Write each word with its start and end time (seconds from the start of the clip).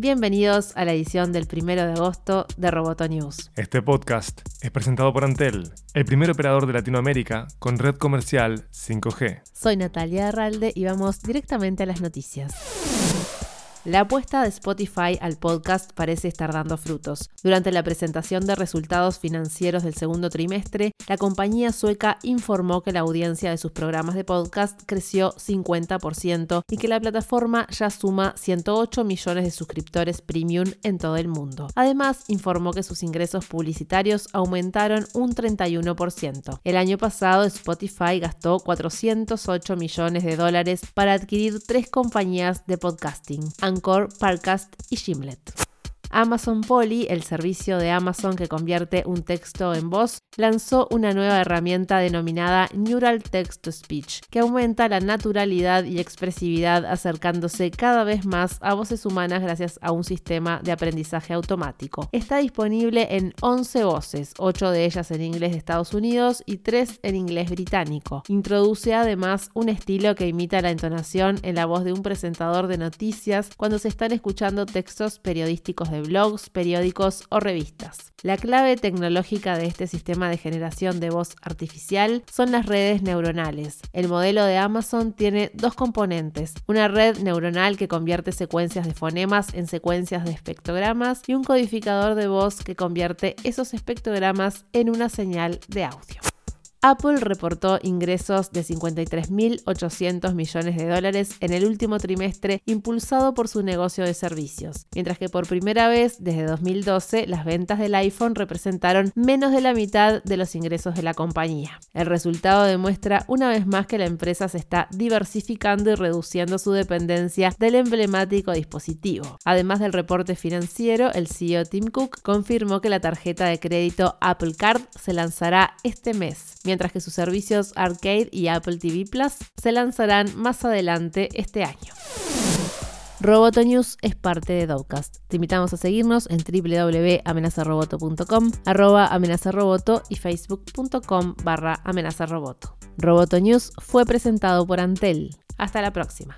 Bienvenidos 0.00 0.76
a 0.76 0.84
la 0.84 0.92
edición 0.92 1.32
del 1.32 1.48
primero 1.48 1.84
de 1.84 1.94
agosto 1.94 2.46
de 2.56 2.70
Roboto 2.70 3.08
News. 3.08 3.50
Este 3.56 3.82
podcast 3.82 4.42
es 4.60 4.70
presentado 4.70 5.12
por 5.12 5.24
Antel, 5.24 5.72
el 5.92 6.04
primer 6.04 6.30
operador 6.30 6.68
de 6.68 6.72
Latinoamérica 6.72 7.48
con 7.58 7.80
red 7.80 7.96
comercial 7.96 8.68
5G. 8.70 9.40
Soy 9.52 9.76
Natalia 9.76 10.28
Arralde 10.28 10.70
y 10.72 10.84
vamos 10.84 11.20
directamente 11.20 11.82
a 11.82 11.86
las 11.86 12.00
noticias. 12.00 12.54
La 13.88 14.00
apuesta 14.00 14.42
de 14.42 14.50
Spotify 14.50 15.16
al 15.18 15.38
podcast 15.38 15.94
parece 15.94 16.28
estar 16.28 16.52
dando 16.52 16.76
frutos. 16.76 17.30
Durante 17.42 17.72
la 17.72 17.82
presentación 17.82 18.44
de 18.44 18.54
resultados 18.54 19.18
financieros 19.18 19.82
del 19.82 19.94
segundo 19.94 20.28
trimestre, 20.28 20.92
la 21.08 21.16
compañía 21.16 21.72
sueca 21.72 22.18
informó 22.22 22.82
que 22.82 22.92
la 22.92 23.00
audiencia 23.00 23.48
de 23.48 23.56
sus 23.56 23.72
programas 23.72 24.14
de 24.14 24.24
podcast 24.24 24.82
creció 24.84 25.32
50% 25.36 26.64
y 26.68 26.76
que 26.76 26.86
la 26.86 27.00
plataforma 27.00 27.66
ya 27.70 27.88
suma 27.88 28.34
108 28.36 29.04
millones 29.04 29.44
de 29.44 29.50
suscriptores 29.50 30.20
premium 30.20 30.70
en 30.82 30.98
todo 30.98 31.16
el 31.16 31.28
mundo. 31.28 31.68
Además, 31.74 32.24
informó 32.28 32.74
que 32.74 32.82
sus 32.82 33.02
ingresos 33.02 33.46
publicitarios 33.46 34.28
aumentaron 34.34 35.06
un 35.14 35.34
31%. 35.34 36.60
El 36.62 36.76
año 36.76 36.98
pasado, 36.98 37.44
Spotify 37.44 38.20
gastó 38.20 38.58
408 38.58 39.76
millones 39.76 40.24
de 40.24 40.36
dólares 40.36 40.82
para 40.92 41.14
adquirir 41.14 41.62
tres 41.66 41.88
compañías 41.88 42.66
de 42.66 42.76
podcasting. 42.76 43.48
Anchor, 43.78 44.08
Parcast 44.18 44.74
y 44.90 44.96
Gimlet. 44.96 45.67
Amazon 46.10 46.62
Polly, 46.62 47.06
el 47.10 47.22
servicio 47.22 47.78
de 47.78 47.90
Amazon 47.90 48.36
que 48.36 48.48
convierte 48.48 49.02
un 49.06 49.22
texto 49.22 49.74
en 49.74 49.90
voz, 49.90 50.18
lanzó 50.36 50.88
una 50.90 51.12
nueva 51.12 51.40
herramienta 51.40 51.98
denominada 51.98 52.68
Neural 52.74 53.22
Text 53.22 53.62
to 53.62 53.72
Speech, 53.72 54.20
que 54.30 54.40
aumenta 54.40 54.88
la 54.88 55.00
naturalidad 55.00 55.84
y 55.84 55.98
expresividad 55.98 56.84
acercándose 56.84 57.70
cada 57.70 58.04
vez 58.04 58.24
más 58.24 58.58
a 58.60 58.74
voces 58.74 59.04
humanas 59.06 59.42
gracias 59.42 59.78
a 59.82 59.92
un 59.92 60.04
sistema 60.04 60.60
de 60.62 60.72
aprendizaje 60.72 61.34
automático. 61.34 62.08
Está 62.12 62.38
disponible 62.38 63.08
en 63.10 63.34
11 63.40 63.84
voces, 63.84 64.34
8 64.38 64.70
de 64.70 64.84
ellas 64.84 65.10
en 65.10 65.22
inglés 65.22 65.52
de 65.52 65.58
Estados 65.58 65.94
Unidos 65.94 66.42
y 66.46 66.58
3 66.58 67.00
en 67.02 67.16
inglés 67.16 67.50
británico. 67.50 68.22
Introduce 68.28 68.94
además 68.94 69.50
un 69.54 69.68
estilo 69.68 70.14
que 70.14 70.28
imita 70.28 70.60
la 70.60 70.70
entonación 70.70 71.38
en 71.42 71.54
la 71.54 71.66
voz 71.66 71.84
de 71.84 71.92
un 71.92 72.02
presentador 72.02 72.66
de 72.66 72.78
noticias 72.78 73.50
cuando 73.56 73.78
se 73.78 73.88
están 73.88 74.12
escuchando 74.12 74.66
textos 74.66 75.18
periodísticos 75.18 75.90
de 75.90 75.97
blogs, 76.02 76.50
periódicos 76.50 77.24
o 77.30 77.40
revistas. 77.40 78.12
La 78.22 78.36
clave 78.36 78.76
tecnológica 78.76 79.56
de 79.56 79.66
este 79.66 79.86
sistema 79.86 80.28
de 80.28 80.38
generación 80.38 80.98
de 80.98 81.10
voz 81.10 81.36
artificial 81.40 82.24
son 82.32 82.50
las 82.50 82.66
redes 82.66 83.02
neuronales. 83.02 83.80
El 83.92 84.08
modelo 84.08 84.44
de 84.44 84.58
Amazon 84.58 85.12
tiene 85.12 85.50
dos 85.54 85.74
componentes, 85.74 86.54
una 86.66 86.88
red 86.88 87.18
neuronal 87.18 87.76
que 87.76 87.86
convierte 87.86 88.32
secuencias 88.32 88.86
de 88.86 88.94
fonemas 88.94 89.54
en 89.54 89.68
secuencias 89.68 90.24
de 90.24 90.32
espectrogramas 90.32 91.22
y 91.28 91.34
un 91.34 91.44
codificador 91.44 92.16
de 92.16 92.26
voz 92.26 92.64
que 92.64 92.74
convierte 92.74 93.36
esos 93.44 93.72
espectrogramas 93.72 94.64
en 94.72 94.90
una 94.90 95.08
señal 95.08 95.60
de 95.68 95.84
audio. 95.84 96.27
Apple 96.80 97.16
reportó 97.16 97.80
ingresos 97.82 98.52
de 98.52 98.62
53.800 98.62 100.34
millones 100.34 100.76
de 100.76 100.88
dólares 100.88 101.30
en 101.40 101.52
el 101.52 101.64
último 101.64 101.98
trimestre 101.98 102.62
impulsado 102.66 103.34
por 103.34 103.48
su 103.48 103.64
negocio 103.64 104.04
de 104.04 104.14
servicios, 104.14 104.86
mientras 104.94 105.18
que 105.18 105.28
por 105.28 105.48
primera 105.48 105.88
vez 105.88 106.18
desde 106.20 106.44
2012 106.44 107.26
las 107.26 107.44
ventas 107.44 107.80
del 107.80 107.96
iPhone 107.96 108.36
representaron 108.36 109.10
menos 109.16 109.50
de 109.50 109.60
la 109.60 109.74
mitad 109.74 110.22
de 110.22 110.36
los 110.36 110.54
ingresos 110.54 110.94
de 110.94 111.02
la 111.02 111.14
compañía. 111.14 111.80
El 111.94 112.06
resultado 112.06 112.62
demuestra 112.62 113.24
una 113.26 113.48
vez 113.48 113.66
más 113.66 113.88
que 113.88 113.98
la 113.98 114.06
empresa 114.06 114.46
se 114.48 114.58
está 114.58 114.86
diversificando 114.92 115.90
y 115.90 115.94
reduciendo 115.96 116.58
su 116.58 116.70
dependencia 116.70 117.52
del 117.58 117.74
emblemático 117.74 118.52
dispositivo. 118.52 119.38
Además 119.44 119.80
del 119.80 119.92
reporte 119.92 120.36
financiero, 120.36 121.12
el 121.12 121.26
CEO 121.26 121.64
Tim 121.64 121.86
Cook 121.86 122.22
confirmó 122.22 122.80
que 122.80 122.88
la 122.88 123.00
tarjeta 123.00 123.46
de 123.46 123.58
crédito 123.58 124.16
Apple 124.20 124.54
Card 124.56 124.82
se 124.94 125.12
lanzará 125.12 125.74
este 125.82 126.14
mes 126.14 126.54
mientras 126.68 126.92
que 126.92 127.00
sus 127.00 127.14
servicios 127.14 127.72
Arcade 127.76 128.28
y 128.30 128.48
Apple 128.48 128.76
TV 128.76 129.06
Plus 129.10 129.36
se 129.56 129.72
lanzarán 129.72 130.28
más 130.36 130.66
adelante 130.66 131.30
este 131.32 131.64
año. 131.64 131.94
Roboto 133.20 133.64
News 133.64 133.96
es 134.02 134.14
parte 134.14 134.52
de 134.52 134.66
Dowcast. 134.66 135.16
Te 135.28 135.36
invitamos 135.36 135.72
a 135.72 135.78
seguirnos 135.78 136.28
en 136.28 136.38
www.amenazaroboto.com, 136.38 138.52
arroba 138.66 139.06
amenazaroboto 139.06 140.02
y 140.10 140.16
facebook.com 140.16 141.36
barra 141.42 141.80
amenazaroboto. 141.84 142.76
Roboto 142.98 143.40
News 143.40 143.72
fue 143.80 144.04
presentado 144.04 144.66
por 144.66 144.78
Antel. 144.78 145.30
Hasta 145.56 145.80
la 145.80 145.90
próxima. 145.90 146.36